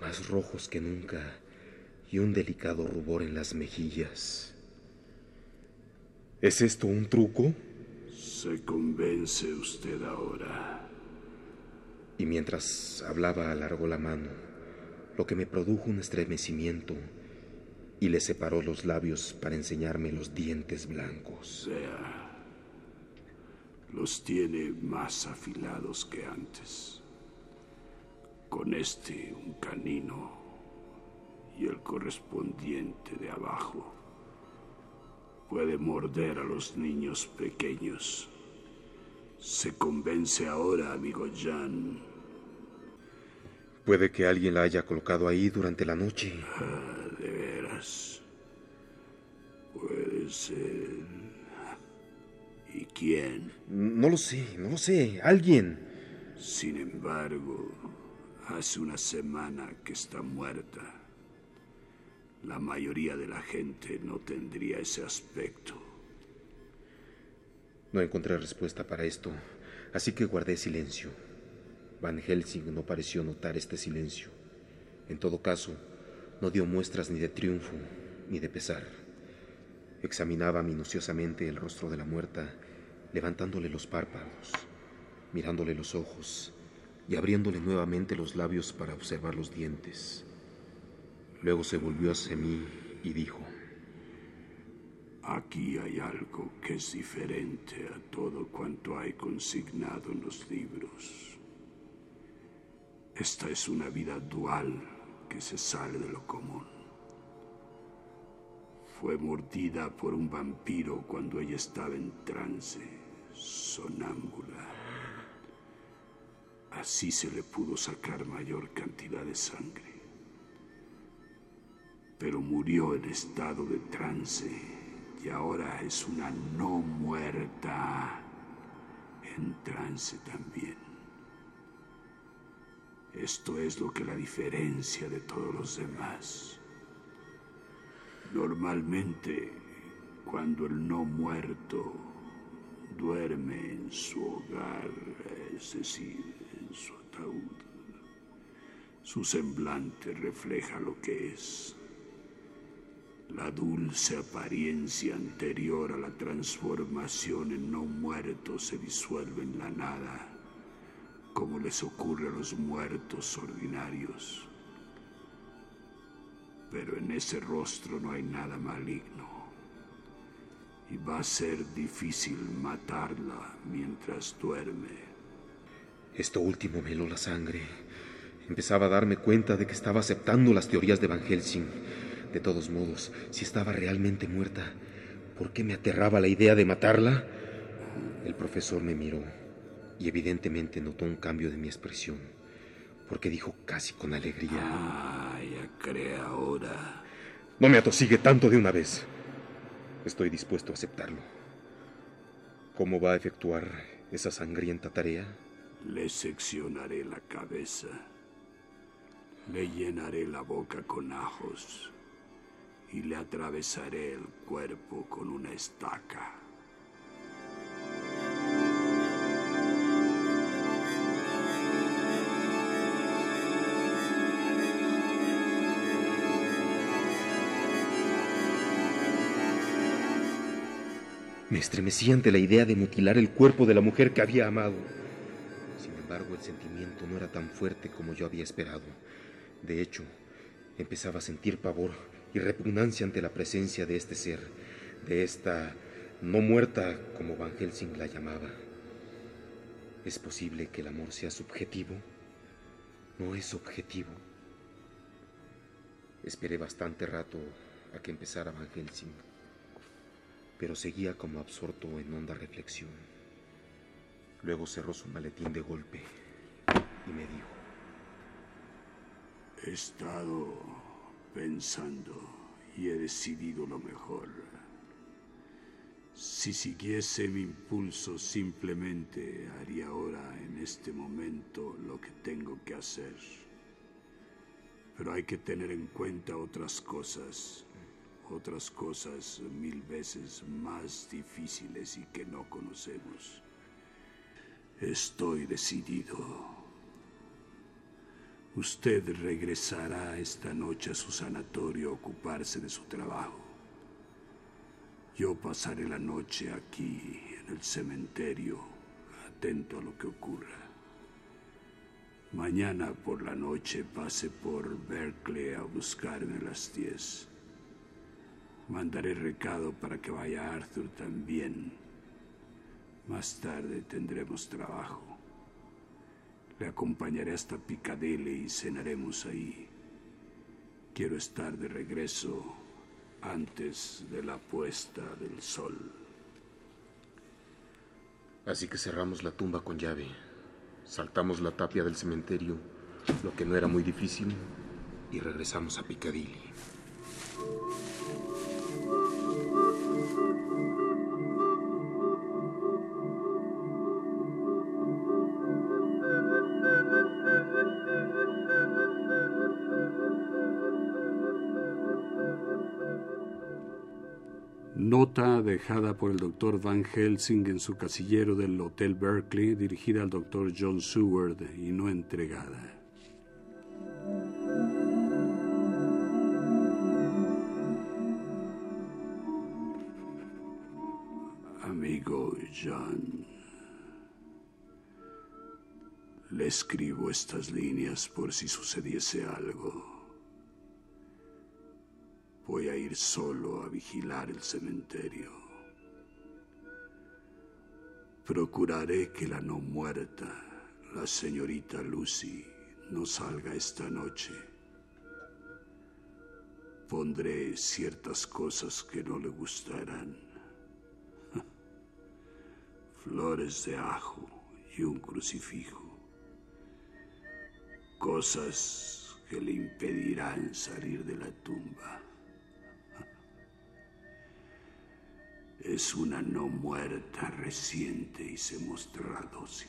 más 0.00 0.28
rojos 0.28 0.68
que 0.68 0.80
nunca, 0.80 1.38
y 2.10 2.18
un 2.18 2.32
delicado 2.32 2.86
rubor 2.86 3.22
en 3.22 3.34
las 3.34 3.54
mejillas. 3.54 4.54
¿Es 6.40 6.60
esto 6.60 6.86
un 6.86 7.06
truco? 7.06 7.54
Se 8.16 8.62
convence 8.62 9.52
usted 9.52 10.02
ahora. 10.02 10.88
Y 12.18 12.26
mientras 12.26 13.02
hablaba 13.06 13.50
alargó 13.50 13.86
la 13.86 13.98
mano 13.98 14.49
lo 15.16 15.26
que 15.26 15.34
me 15.34 15.46
produjo 15.46 15.90
un 15.90 16.00
estremecimiento 16.00 16.94
y 18.00 18.08
le 18.08 18.20
separó 18.20 18.62
los 18.62 18.84
labios 18.84 19.34
para 19.34 19.54
enseñarme 19.54 20.10
los 20.10 20.34
dientes 20.34 20.86
blancos. 20.86 21.64
Sea, 21.64 22.30
los 23.92 24.24
tiene 24.24 24.72
más 24.72 25.26
afilados 25.26 26.04
que 26.06 26.24
antes. 26.24 27.02
Con 28.48 28.74
este 28.74 29.34
un 29.34 29.54
canino 29.54 30.38
y 31.58 31.66
el 31.66 31.80
correspondiente 31.82 33.14
de 33.16 33.30
abajo 33.30 33.94
puede 35.48 35.76
morder 35.76 36.38
a 36.38 36.44
los 36.44 36.76
niños 36.76 37.26
pequeños. 37.26 38.28
Se 39.38 39.74
convence 39.74 40.48
ahora, 40.48 40.92
amigo 40.92 41.26
Jan 41.34 41.98
Puede 43.84 44.10
que 44.10 44.26
alguien 44.26 44.54
la 44.54 44.62
haya 44.62 44.84
colocado 44.84 45.26
ahí 45.26 45.48
durante 45.50 45.84
la 45.84 45.96
noche. 45.96 46.34
Ah, 46.56 47.08
de 47.18 47.30
veras. 47.30 48.20
Puede 49.74 50.28
ser. 50.30 51.20
¿Y 52.72 52.84
quién? 52.84 53.52
No 53.68 54.08
lo 54.08 54.16
sé, 54.16 54.56
no 54.58 54.70
lo 54.70 54.76
sé. 54.76 55.20
Alguien. 55.22 55.78
Sin 56.38 56.76
embargo, 56.76 57.72
hace 58.48 58.80
una 58.80 58.96
semana 58.96 59.72
que 59.84 59.92
está 59.92 60.22
muerta. 60.22 60.82
La 62.44 62.58
mayoría 62.58 63.16
de 63.16 63.26
la 63.26 63.42
gente 63.42 64.00
no 64.02 64.18
tendría 64.18 64.78
ese 64.78 65.04
aspecto. 65.04 65.74
No 67.92 68.00
encontré 68.00 68.38
respuesta 68.38 68.86
para 68.86 69.04
esto, 69.04 69.32
así 69.92 70.12
que 70.12 70.24
guardé 70.24 70.56
silencio. 70.56 71.10
Van 72.00 72.18
Helsing 72.18 72.74
no 72.74 72.86
pareció 72.86 73.22
notar 73.22 73.56
este 73.56 73.76
silencio. 73.76 74.30
En 75.08 75.18
todo 75.18 75.42
caso, 75.42 75.76
no 76.40 76.50
dio 76.50 76.64
muestras 76.64 77.10
ni 77.10 77.18
de 77.18 77.28
triunfo 77.28 77.72
ni 78.30 78.38
de 78.38 78.48
pesar. 78.48 78.86
Examinaba 80.02 80.62
minuciosamente 80.62 81.46
el 81.48 81.56
rostro 81.56 81.90
de 81.90 81.98
la 81.98 82.04
muerta, 82.04 82.54
levantándole 83.12 83.68
los 83.68 83.86
párpados, 83.86 84.52
mirándole 85.32 85.74
los 85.74 85.94
ojos 85.94 86.54
y 87.06 87.16
abriéndole 87.16 87.60
nuevamente 87.60 88.16
los 88.16 88.34
labios 88.34 88.72
para 88.72 88.94
observar 88.94 89.34
los 89.34 89.52
dientes. 89.52 90.24
Luego 91.42 91.64
se 91.64 91.76
volvió 91.76 92.12
hacia 92.12 92.36
mí 92.36 92.64
y 93.02 93.12
dijo, 93.12 93.40
Aquí 95.22 95.76
hay 95.76 95.98
algo 95.98 96.52
que 96.62 96.76
es 96.76 96.92
diferente 96.92 97.88
a 97.94 98.10
todo 98.10 98.46
cuanto 98.46 98.98
hay 98.98 99.12
consignado 99.12 100.12
en 100.12 100.22
los 100.22 100.50
libros. 100.50 101.39
Esta 103.20 103.50
es 103.50 103.68
una 103.68 103.90
vida 103.90 104.18
dual 104.18 104.80
que 105.28 105.42
se 105.42 105.58
sale 105.58 105.98
de 105.98 106.08
lo 106.08 106.26
común. 106.26 106.64
Fue 108.98 109.18
mordida 109.18 109.94
por 109.94 110.14
un 110.14 110.30
vampiro 110.30 111.02
cuando 111.06 111.38
ella 111.38 111.56
estaba 111.56 111.94
en 111.94 112.24
trance, 112.24 112.80
sonámbula. 113.34 114.66
Así 116.70 117.10
se 117.10 117.30
le 117.30 117.42
pudo 117.42 117.76
sacar 117.76 118.24
mayor 118.24 118.72
cantidad 118.72 119.22
de 119.22 119.34
sangre. 119.34 120.00
Pero 122.18 122.40
murió 122.40 122.94
en 122.94 123.04
estado 123.04 123.66
de 123.66 123.80
trance 123.80 124.50
y 125.22 125.28
ahora 125.28 125.82
es 125.82 126.08
una 126.08 126.30
no 126.30 126.78
muerta 126.78 128.18
en 129.36 129.62
trance 129.62 130.16
también. 130.20 130.89
Esto 133.14 133.58
es 133.58 133.80
lo 133.80 133.92
que 133.92 134.04
la 134.04 134.14
diferencia 134.14 135.08
de 135.08 135.20
todos 135.20 135.52
los 135.52 135.76
demás. 135.78 136.60
Normalmente, 138.32 139.52
cuando 140.24 140.66
el 140.66 140.86
no 140.86 141.04
muerto 141.04 141.92
duerme 142.96 143.72
en 143.72 143.90
su 143.90 144.24
hogar, 144.24 144.90
es 145.52 145.74
decir, 145.74 146.22
en 146.60 146.72
su 146.72 146.94
ataúd, 146.94 147.56
su 149.02 149.24
semblante 149.24 150.14
refleja 150.14 150.78
lo 150.78 151.00
que 151.00 151.34
es. 151.34 151.74
La 153.30 153.50
dulce 153.50 154.18
apariencia 154.18 155.16
anterior 155.16 155.92
a 155.92 155.96
la 155.96 156.16
transformación 156.16 157.52
en 157.52 157.72
no 157.72 157.84
muerto 157.84 158.58
se 158.58 158.78
disuelve 158.78 159.42
en 159.42 159.58
la 159.58 159.70
nada 159.70 160.39
como 161.40 161.58
les 161.58 161.82
ocurre 161.82 162.28
a 162.28 162.32
los 162.32 162.52
muertos 162.52 163.38
ordinarios. 163.38 164.46
Pero 166.70 166.98
en 166.98 167.10
ese 167.12 167.40
rostro 167.40 167.98
no 167.98 168.12
hay 168.12 168.22
nada 168.22 168.58
maligno. 168.58 169.26
Y 170.90 170.98
va 170.98 171.20
a 171.20 171.22
ser 171.22 171.56
difícil 171.74 172.36
matarla 172.60 173.54
mientras 173.72 174.36
duerme. 174.38 174.90
Esto 176.14 176.40
último 176.40 176.82
me 176.82 176.94
la 176.94 177.16
sangre. 177.16 177.62
Empezaba 178.46 178.84
a 178.84 178.90
darme 178.90 179.16
cuenta 179.16 179.56
de 179.56 179.66
que 179.66 179.72
estaba 179.72 180.00
aceptando 180.00 180.52
las 180.52 180.68
teorías 180.68 181.00
de 181.00 181.06
Van 181.06 181.22
Helsing. 181.22 181.64
De 182.34 182.40
todos 182.40 182.68
modos, 182.68 183.12
si 183.30 183.46
estaba 183.46 183.72
realmente 183.72 184.28
muerta, 184.28 184.74
¿por 185.38 185.54
qué 185.54 185.64
me 185.64 185.72
aterraba 185.72 186.20
la 186.20 186.28
idea 186.28 186.54
de 186.54 186.66
matarla? 186.66 187.24
El 188.26 188.34
profesor 188.34 188.82
me 188.82 188.94
miró 188.94 189.39
y 190.00 190.08
evidentemente 190.08 190.80
notó 190.80 191.04
un 191.04 191.16
cambio 191.16 191.50
de 191.50 191.58
mi 191.58 191.68
expresión, 191.68 192.18
porque 193.06 193.28
dijo 193.28 193.54
casi 193.66 193.92
con 193.92 194.14
alegría. 194.14 194.58
Ah, 194.62 195.38
ya 195.42 195.68
cree 195.78 196.16
ahora. 196.16 197.04
No 197.58 197.68
me 197.68 197.76
atosigue 197.76 198.16
tanto 198.16 198.48
de 198.48 198.56
una 198.56 198.72
vez. 198.72 199.04
Estoy 200.06 200.30
dispuesto 200.30 200.72
a 200.72 200.74
aceptarlo. 200.74 201.20
¿Cómo 202.74 202.98
va 202.98 203.12
a 203.12 203.16
efectuar 203.16 203.68
esa 204.10 204.30
sangrienta 204.30 204.88
tarea? 204.88 205.36
Le 205.86 206.08
seccionaré 206.08 207.04
la 207.04 207.20
cabeza. 207.20 207.88
Le 209.52 209.68
llenaré 209.68 210.26
la 210.26 210.40
boca 210.40 210.82
con 210.82 211.12
ajos 211.12 211.92
y 212.90 213.02
le 213.02 213.16
atravesaré 213.16 214.14
el 214.14 214.24
cuerpo 214.46 215.06
con 215.10 215.28
una 215.28 215.52
estaca. 215.52 216.40
Me 231.50 231.58
estremecí 231.58 232.12
ante 232.12 232.30
la 232.30 232.38
idea 232.38 232.64
de 232.64 232.76
mutilar 232.76 233.18
el 233.18 233.30
cuerpo 233.30 233.66
de 233.66 233.74
la 233.74 233.80
mujer 233.80 234.12
que 234.12 234.22
había 234.22 234.46
amado. 234.46 234.76
Sin 235.82 235.92
embargo, 235.94 236.36
el 236.36 236.40
sentimiento 236.40 237.08
no 237.08 237.16
era 237.16 237.32
tan 237.32 237.50
fuerte 237.50 237.90
como 237.90 238.14
yo 238.14 238.24
había 238.24 238.44
esperado. 238.44 238.84
De 239.60 239.82
hecho, 239.82 240.04
empezaba 240.78 241.18
a 241.18 241.22
sentir 241.22 241.58
pavor 241.58 241.90
y 242.32 242.38
repugnancia 242.38 243.04
ante 243.04 243.20
la 243.20 243.30
presencia 243.30 243.84
de 243.84 243.96
este 243.96 244.14
ser, 244.14 244.38
de 245.08 245.24
esta 245.24 245.74
no 246.22 246.40
muerta 246.40 246.96
como 247.18 247.36
Van 247.36 247.56
Helsing 247.58 247.98
la 247.98 248.06
llamaba. 248.06 248.50
¿Es 250.04 250.20
posible 250.20 250.68
que 250.68 250.82
el 250.82 250.86
amor 250.86 251.10
sea 251.10 251.32
subjetivo? 251.32 251.96
¿No 253.18 253.34
es 253.34 253.54
objetivo? 253.54 254.12
Esperé 256.22 256.58
bastante 256.58 257.06
rato 257.06 257.38
a 257.92 257.98
que 258.00 258.12
empezara 258.12 258.52
Van 258.52 258.68
Helsing 258.72 259.29
pero 260.60 260.76
seguía 260.76 261.16
como 261.16 261.40
absorto 261.40 261.98
en 261.98 262.12
honda 262.12 262.34
reflexión. 262.34 262.90
Luego 264.42 264.66
cerró 264.66 264.92
su 264.92 265.08
maletín 265.08 265.54
de 265.54 265.62
golpe 265.62 266.02
y 267.06 267.10
me 267.10 267.22
dijo, 267.22 267.48
He 269.64 269.70
estado 269.70 270.52
pensando 271.32 272.14
y 272.76 272.88
he 272.88 272.94
decidido 272.98 273.66
lo 273.66 273.78
mejor. 273.78 274.28
Si 276.12 276.52
siguiese 276.52 277.26
mi 277.28 277.40
impulso 277.40 278.18
simplemente 278.18 279.48
haría 279.60 279.86
ahora 279.86 280.38
en 280.42 280.58
este 280.58 280.92
momento 280.92 281.74
lo 281.86 281.98
que 281.98 282.10
tengo 282.22 282.58
que 282.66 282.74
hacer. 282.74 283.16
Pero 284.98 285.12
hay 285.14 285.22
que 285.22 285.38
tener 285.38 285.70
en 285.70 285.86
cuenta 285.86 286.36
otras 286.36 286.82
cosas 286.82 287.64
otras 288.30 288.70
cosas 288.70 289.40
mil 289.40 289.82
veces 289.82 290.42
más 290.48 291.08
difíciles 291.10 291.98
y 291.98 292.04
que 292.06 292.24
no 292.24 292.48
conocemos. 292.48 293.42
Estoy 294.80 295.46
decidido. 295.46 296.16
Usted 298.56 299.16
regresará 299.16 300.18
esta 300.18 300.52
noche 300.52 300.90
a 300.90 300.94
su 300.94 301.10
sanatorio 301.10 301.90
a 301.90 301.92
ocuparse 301.92 302.60
de 302.60 302.68
su 302.68 302.82
trabajo. 302.84 303.38
Yo 305.16 305.34
pasaré 305.34 305.88
la 305.88 305.98
noche 305.98 306.52
aquí 306.52 307.20
en 307.38 307.54
el 307.54 307.62
cementerio, 307.62 308.58
atento 309.28 309.78
a 309.78 309.82
lo 309.82 309.96
que 309.98 310.06
ocurra. 310.06 310.70
Mañana 312.32 312.92
por 312.92 313.22
la 313.22 313.34
noche 313.34 313.84
pase 313.84 314.30
por 314.30 314.78
Berkeley 314.86 315.54
a 315.54 315.62
buscarme 315.62 316.38
a 316.38 316.42
las 316.42 316.72
10. 316.72 317.29
Mandaré 318.70 319.14
recado 319.14 319.72
para 319.72 319.98
que 319.98 320.12
vaya 320.12 320.54
Arthur 320.54 320.88
también. 320.90 321.72
Más 323.08 323.40
tarde 323.40 323.82
tendremos 323.82 324.48
trabajo. 324.48 325.02
Le 326.60 326.68
acompañaré 326.68 327.32
hasta 327.32 327.58
Piccadilly 327.58 328.44
y 328.44 328.48
cenaremos 328.48 329.26
ahí. 329.26 329.66
Quiero 330.94 331.16
estar 331.16 331.58
de 331.58 331.66
regreso 331.66 332.44
antes 333.22 334.04
de 334.08 334.22
la 334.22 334.38
puesta 334.38 335.02
del 335.18 335.42
sol. 335.42 335.76
Así 338.46 338.68
que 338.68 338.78
cerramos 338.78 339.24
la 339.24 339.32
tumba 339.32 339.64
con 339.64 339.80
llave. 339.80 340.06
Saltamos 340.84 341.40
la 341.40 341.50
tapia 341.50 341.82
del 341.82 341.96
cementerio, 341.96 342.56
lo 343.24 343.34
que 343.34 343.44
no 343.44 343.56
era 343.56 343.66
muy 343.66 343.82
difícil, 343.82 344.32
y 345.10 345.18
regresamos 345.18 345.76
a 345.78 345.82
Piccadilly. 345.82 346.40
Nota 365.60 365.74
dejada 365.74 365.96
por 365.96 366.10
el 366.10 366.16
Dr. 366.16 366.60
Van 366.60 366.84
Helsing 366.84 367.46
en 367.46 367.60
su 367.60 367.76
casillero 367.76 368.34
del 368.34 368.60
Hotel 368.60 368.94
Berkeley, 368.94 369.54
dirigida 369.54 370.02
al 370.02 370.10
Dr. 370.10 370.52
John 370.56 370.80
Seward 370.80 371.36
y 371.56 371.70
no 371.72 371.88
entregada. 371.88 372.76
Amigo 381.62 382.36
John, 382.52 383.26
le 386.30 386.46
escribo 386.46 387.10
estas 387.10 387.50
líneas 387.50 388.08
por 388.08 388.32
si 388.32 388.48
sucediese 388.48 389.24
algo. 389.26 390.00
Voy 392.46 392.68
a 392.68 392.76
ir 392.76 392.96
solo 392.96 393.62
a 393.62 393.68
vigilar 393.68 394.30
el 394.30 394.40
cementerio. 394.40 395.39
Procuraré 398.26 399.12
que 399.12 399.26
la 399.26 399.40
no 399.40 399.58
muerta, 399.58 400.30
la 400.94 401.06
señorita 401.06 401.82
Lucy, 401.82 402.46
no 402.90 403.06
salga 403.06 403.54
esta 403.54 403.88
noche. 403.88 404.34
Pondré 406.88 407.56
ciertas 407.56 408.26
cosas 408.26 408.82
que 408.82 409.02
no 409.02 409.18
le 409.18 409.28
gustarán. 409.28 410.16
Flores 413.04 413.64
de 413.64 413.76
ajo 413.76 414.28
y 414.76 414.82
un 414.82 414.98
crucifijo. 414.98 415.82
Cosas 417.98 419.16
que 419.28 419.40
le 419.40 419.52
impedirán 419.52 420.54
salir 420.54 421.04
de 421.04 421.16
la 421.16 421.30
tumba. 421.42 421.99
Es 425.62 425.94
una 425.94 426.22
no 426.22 426.48
muerta 426.48 427.30
reciente 427.30 428.24
y 428.24 428.36
se 428.36 428.58
mostrará 428.60 429.20
dócil. 429.32 429.68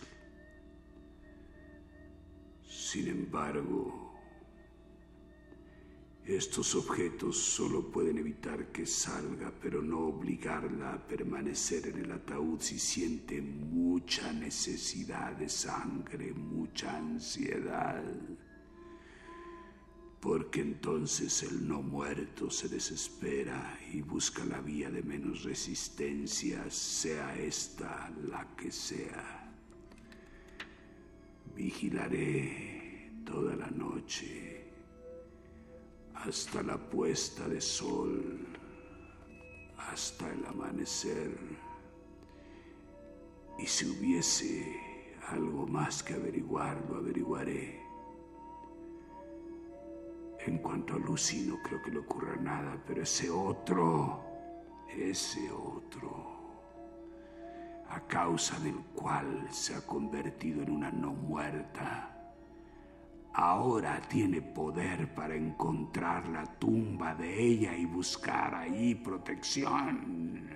Sin 2.63 3.07
embargo, 3.07 4.13
estos 6.25 6.75
objetos 6.75 7.37
solo 7.37 7.91
pueden 7.91 8.17
evitar 8.17 8.71
que 8.71 8.85
salga, 8.85 9.51
pero 9.61 9.81
no 9.81 9.99
obligarla 10.07 10.93
a 10.93 11.07
permanecer 11.07 11.87
en 11.87 11.97
el 11.97 12.11
ataúd 12.11 12.59
si 12.59 12.79
siente 12.79 13.41
mucha 13.41 14.31
necesidad 14.31 15.33
de 15.33 15.49
sangre, 15.49 16.31
mucha 16.33 16.97
ansiedad 16.97 18.03
porque 20.21 20.61
entonces 20.61 21.41
el 21.41 21.67
no 21.67 21.81
muerto 21.81 22.51
se 22.51 22.69
desespera 22.69 23.79
y 23.91 24.01
busca 24.01 24.45
la 24.45 24.61
vía 24.61 24.91
de 24.91 25.01
menos 25.01 25.43
resistencia, 25.43 26.69
sea 26.69 27.35
esta 27.39 28.11
la 28.29 28.47
que 28.55 28.71
sea. 28.71 29.51
Vigilaré 31.55 33.11
toda 33.25 33.55
la 33.55 33.71
noche 33.71 34.69
hasta 36.13 36.61
la 36.61 36.77
puesta 36.77 37.47
de 37.47 37.59
sol, 37.59 38.45
hasta 39.89 40.31
el 40.31 40.45
amanecer. 40.45 41.35
Y 43.57 43.65
si 43.65 43.87
hubiese 43.87 45.17
algo 45.29 45.65
más 45.65 46.03
que 46.03 46.13
averiguar, 46.13 46.85
lo 46.87 46.97
averiguaré. 46.97 47.80
En 50.45 50.57
cuanto 50.57 50.95
a 50.95 50.97
Lucy, 50.97 51.45
no 51.47 51.61
creo 51.61 51.81
que 51.83 51.91
le 51.91 51.99
ocurra 51.99 52.35
nada, 52.35 52.75
pero 52.87 53.03
ese 53.03 53.29
otro, 53.29 54.23
ese 54.89 55.51
otro, 55.51 56.31
a 57.89 57.99
causa 58.07 58.59
del 58.59 58.77
cual 58.95 59.47
se 59.51 59.75
ha 59.75 59.81
convertido 59.81 60.63
en 60.63 60.71
una 60.71 60.89
no 60.89 61.13
muerta, 61.13 62.11
ahora 63.33 64.01
tiene 64.09 64.41
poder 64.41 65.13
para 65.13 65.35
encontrar 65.35 66.27
la 66.27 66.45
tumba 66.57 67.13
de 67.13 67.39
ella 67.39 67.75
y 67.77 67.85
buscar 67.85 68.55
ahí 68.55 68.95
protección. 68.95 70.49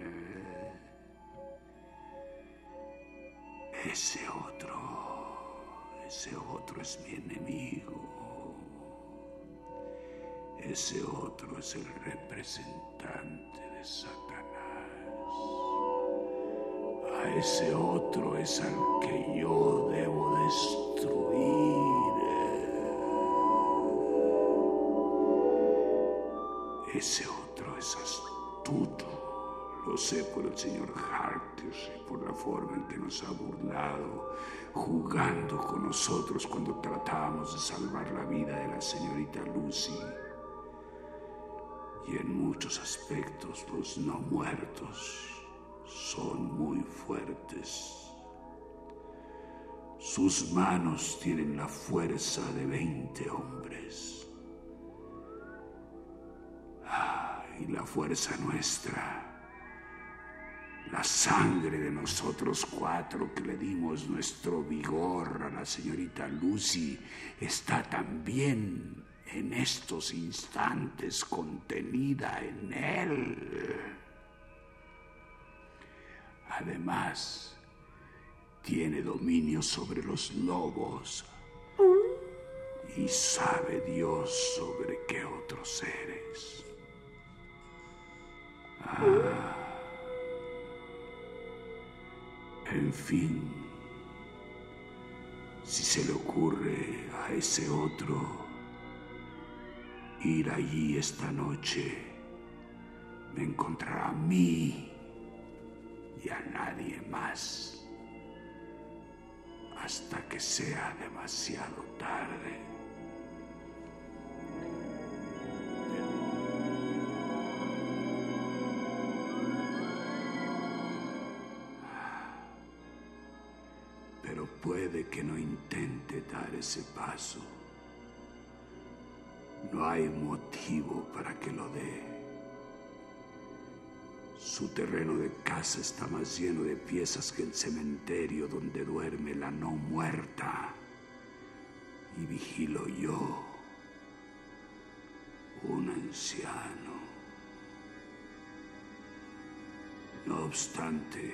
Ese 3.86 4.28
otro, 4.30 5.62
ese 6.08 6.36
otro 6.36 6.82
es 6.82 7.00
mi 7.06 7.14
enemigo. 7.14 8.25
Ese 10.70 11.02
otro 11.04 11.60
es 11.60 11.76
el 11.76 11.86
representante 12.04 13.60
de 13.60 13.86
Satanás. 13.86 14.90
A 17.14 17.30
ese 17.38 17.74
otro 17.76 18.36
es 18.36 18.62
al 18.62 18.74
que 19.02 19.40
yo 19.40 19.90
debo 19.92 20.38
destruir. 20.44 21.86
Ese 26.96 27.28
otro 27.28 27.78
es 27.78 27.96
astuto. 27.96 29.06
Lo 29.86 29.96
sé 29.96 30.24
por 30.24 30.46
el 30.46 30.58
señor 30.58 30.92
Harkers 30.96 31.92
y 31.96 32.10
por 32.10 32.26
la 32.26 32.34
forma 32.34 32.76
en 32.76 32.88
que 32.88 32.98
nos 32.98 33.22
ha 33.22 33.32
burlado, 33.32 34.36
jugando 34.74 35.60
con 35.60 35.86
nosotros 35.86 36.48
cuando 36.48 36.74
tratábamos 36.80 37.54
de 37.54 37.60
salvar 37.60 38.12
la 38.12 38.26
vida 38.26 38.58
de 38.58 38.68
la 38.70 38.82
señorita 38.82 39.42
Lucy. 39.54 39.94
Y 42.08 42.18
en 42.18 42.36
muchos 42.36 42.80
aspectos 42.80 43.66
los 43.74 43.98
no 43.98 44.20
muertos 44.20 45.36
son 45.86 46.58
muy 46.58 46.82
fuertes. 46.82 48.06
Sus 50.00 50.52
manos 50.52 51.20
tienen 51.20 51.58
la 51.58 51.68
fuerza 51.68 52.42
de 52.54 52.66
20 52.66 53.30
hombres. 53.30 54.28
Ah, 56.86 57.44
y 57.60 57.66
la 57.72 57.84
fuerza 57.84 58.38
nuestra, 58.38 59.26
la 60.92 61.04
sangre 61.04 61.80
de 61.80 61.90
nosotros 61.90 62.66
cuatro 62.66 63.34
que 63.34 63.42
le 63.42 63.58
dimos 63.58 64.08
nuestro 64.08 64.62
vigor 64.62 65.42
a 65.42 65.50
la 65.50 65.66
señorita 65.66 66.28
Lucy, 66.28 67.00
está 67.40 67.82
también 67.82 69.04
en 69.32 69.54
estos 69.54 70.14
instantes 70.14 71.26
contenida 71.26 72.40
en 72.42 72.74
él. 72.74 73.82
Además, 76.50 77.56
tiene 78.62 79.02
dominio 79.02 79.62
sobre 79.62 80.04
los 80.04 80.34
lobos 80.36 81.26
y 82.98 83.08
sabe 83.08 83.82
Dios 83.82 84.56
sobre 84.56 85.00
qué 85.08 85.24
otros 85.26 85.70
seres. 85.70 86.66
Ah. 88.82 89.56
En 92.72 92.92
fin, 92.92 93.42
si 95.64 95.84
se 95.84 96.04
le 96.06 96.14
ocurre 96.14 97.06
a 97.14 97.34
ese 97.34 97.70
otro 97.70 98.45
ir 100.26 100.50
allí 100.50 100.98
esta 100.98 101.32
noche, 101.32 101.98
me 103.36 103.44
encontrará 103.44 104.10
a 104.10 104.12
mí 104.12 104.92
y 106.24 106.30
a 106.30 106.40
nadie 106.52 107.00
más 107.10 107.86
hasta 109.78 110.28
que 110.28 110.40
sea 110.40 110.96
demasiado 111.00 111.84
tarde. 112.00 112.60
Pero 124.24 124.48
puede 124.60 125.08
que 125.08 125.24
no 125.24 125.38
intente 125.38 126.24
dar 126.32 126.50
ese 126.56 126.82
paso. 126.96 127.65
No 129.76 129.86
hay 129.90 130.08
motivo 130.08 131.06
para 131.14 131.38
que 131.38 131.52
lo 131.52 131.68
dé. 131.74 132.02
Su 134.38 134.70
terreno 134.70 135.18
de 135.18 135.30
casa 135.44 135.82
está 135.82 136.08
más 136.08 136.40
lleno 136.40 136.64
de 136.64 136.78
piezas 136.78 137.34
que 137.34 137.44
el 137.44 137.54
cementerio 137.54 138.48
donde 138.48 138.86
duerme 138.86 139.36
la 139.36 139.52
no 139.52 139.72
muerta. 139.72 140.74
Y 142.18 142.26
vigilo 142.26 142.88
yo, 142.88 143.46
un 145.64 145.90
anciano. 145.90 146.96
No 150.26 150.46
obstante, 150.46 151.34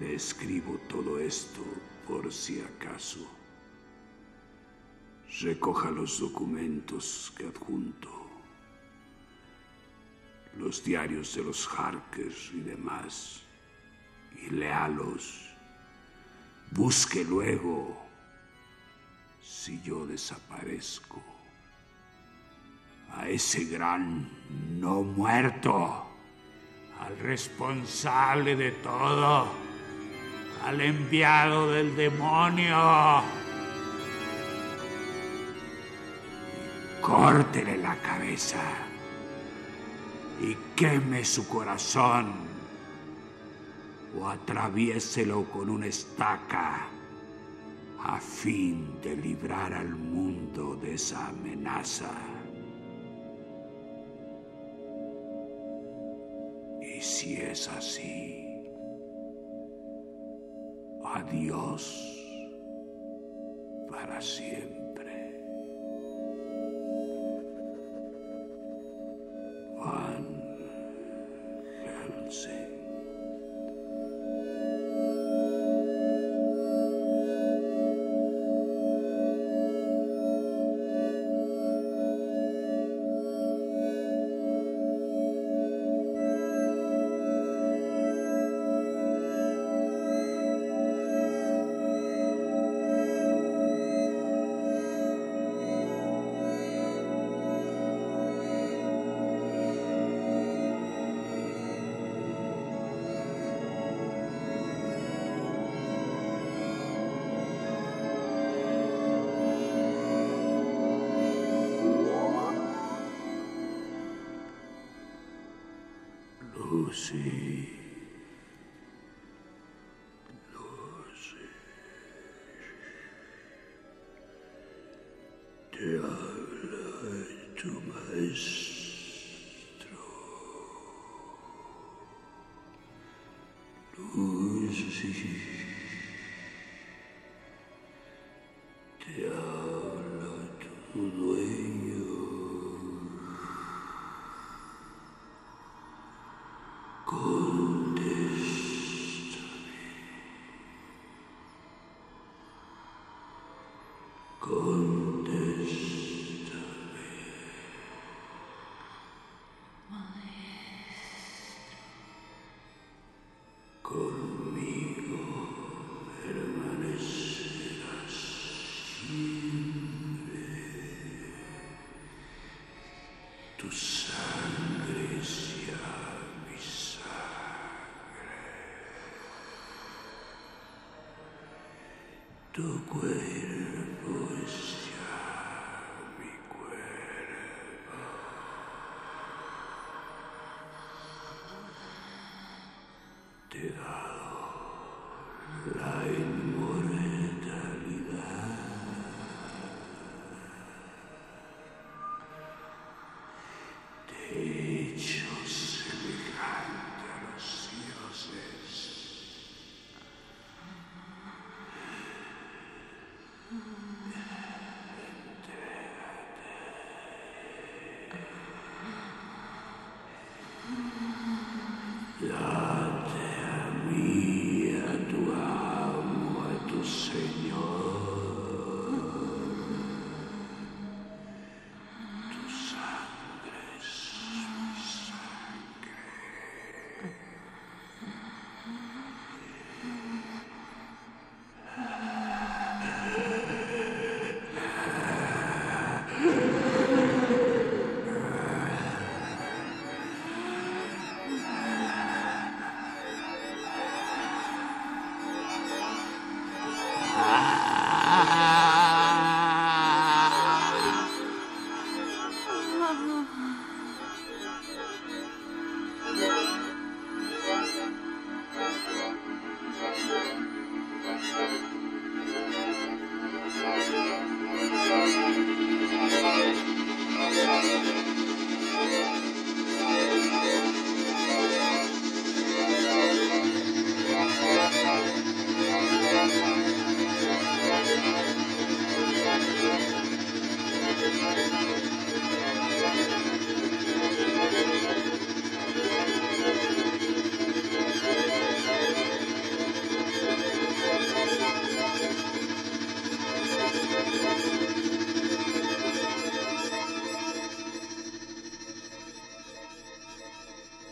le 0.00 0.16
escribo 0.16 0.76
todo 0.88 1.20
esto 1.20 1.62
por 2.08 2.32
si 2.32 2.60
acaso. 2.60 3.41
Recoja 5.40 5.90
los 5.90 6.20
documentos 6.20 7.32
que 7.36 7.46
adjunto, 7.46 8.30
los 10.58 10.84
diarios 10.84 11.34
de 11.34 11.42
los 11.42 11.66
Harkers 11.66 12.50
y 12.52 12.60
demás, 12.60 13.42
y 14.42 14.50
léalos. 14.50 15.48
Busque 16.70 17.24
luego 17.24 17.98
si 19.42 19.80
yo 19.82 20.06
desaparezco 20.06 21.22
a 23.14 23.28
ese 23.28 23.64
gran 23.64 24.28
no 24.78 25.02
muerto, 25.02 26.06
al 27.00 27.18
responsable 27.18 28.54
de 28.54 28.72
todo, 28.72 29.48
al 30.64 30.80
enviado 30.80 31.72
del 31.72 31.96
demonio. 31.96 33.41
Córtele 37.02 37.76
la 37.76 37.96
cabeza 37.96 38.62
y 40.40 40.56
queme 40.76 41.24
su 41.24 41.46
corazón 41.48 42.32
o 44.18 44.28
atraviéselo 44.28 45.44
con 45.44 45.68
una 45.68 45.86
estaca 45.86 46.86
a 48.04 48.18
fin 48.18 49.00
de 49.02 49.16
librar 49.16 49.74
al 49.74 49.94
mundo 49.94 50.76
de 50.76 50.94
esa 50.94 51.28
amenaza. 51.28 52.10
Y 56.80 57.00
si 57.00 57.34
es 57.34 57.68
así, 57.68 58.62
adiós 61.04 61.82
para 63.88 64.20
siempre. 64.20 64.81
Túi. 140.92 141.81
Tu 182.52 182.62
cuerpo 182.86 184.28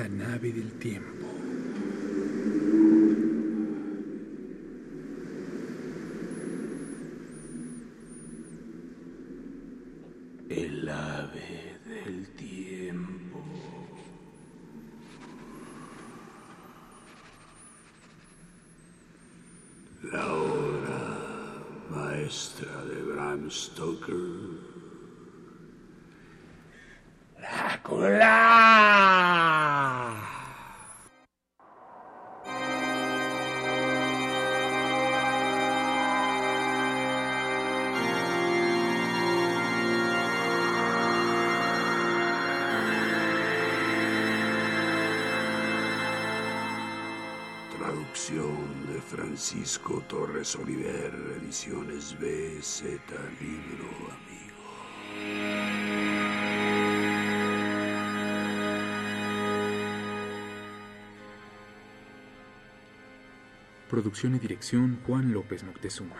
La 0.00 0.08
nave 0.08 0.50
del 0.50 0.72
tiempo. 0.78 1.26
El 10.48 10.88
ave 10.88 11.80
del 11.84 12.34
tiempo. 12.34 13.44
La 20.10 20.32
obra 20.32 21.62
maestra 21.90 22.84
de 22.86 23.02
Bram 23.02 23.50
Stoker. 23.50 24.70
Traducción 27.90 29.19
Francisco 49.10 50.04
Torres 50.06 50.54
Oliver, 50.54 51.12
ediciones 51.42 52.16
BZ, 52.16 52.82
libro 53.40 53.90
amigo. 54.06 54.62
Producción 63.88 64.36
y 64.36 64.38
dirección 64.38 65.00
Juan 65.04 65.32
López 65.32 65.64
Moctezuma. 65.64 66.14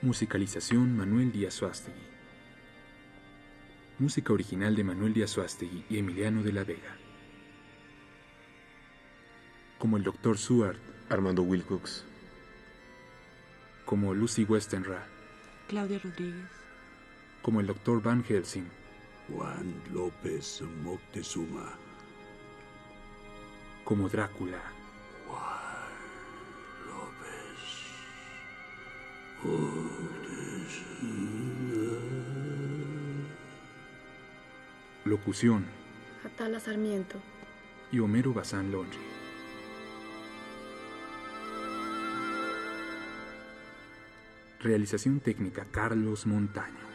Musicalización 0.00 0.96
Manuel 0.96 1.30
Díaz 1.30 1.54
Suástegui. 1.54 2.02
Música 4.00 4.32
original 4.32 4.74
de 4.74 4.82
Manuel 4.82 5.14
Díaz 5.14 5.30
Suástegui 5.30 5.84
y 5.88 5.98
Emiliano 5.98 6.42
de 6.42 6.52
la 6.52 6.64
Vega. 6.64 6.98
Como 9.82 9.96
el 9.96 10.04
Dr. 10.04 10.38
Seward, 10.38 10.76
Armando 11.08 11.42
Wilcox, 11.42 12.04
como 13.84 14.14
Lucy 14.14 14.44
Westenra, 14.44 15.08
Claudia 15.66 15.98
Rodríguez, 15.98 16.46
como 17.42 17.58
el 17.58 17.66
Dr. 17.66 18.00
Van 18.00 18.22
Helsing, 18.22 18.68
Juan 19.28 19.74
López 19.92 20.62
Moctezuma. 20.84 21.72
Como 23.82 24.08
Drácula. 24.08 24.62
Juan 25.26 25.90
López 26.86 27.58
Moctezuma. 30.12 30.92
Locución. 35.06 35.66
Atala 36.24 36.60
Sarmiento. 36.60 37.18
Y 37.90 37.98
Homero 37.98 38.32
Bazán 38.32 38.70
Lonri. 38.70 39.11
Realización 44.62 45.18
técnica 45.18 45.66
Carlos 45.72 46.24
Montaño. 46.24 46.91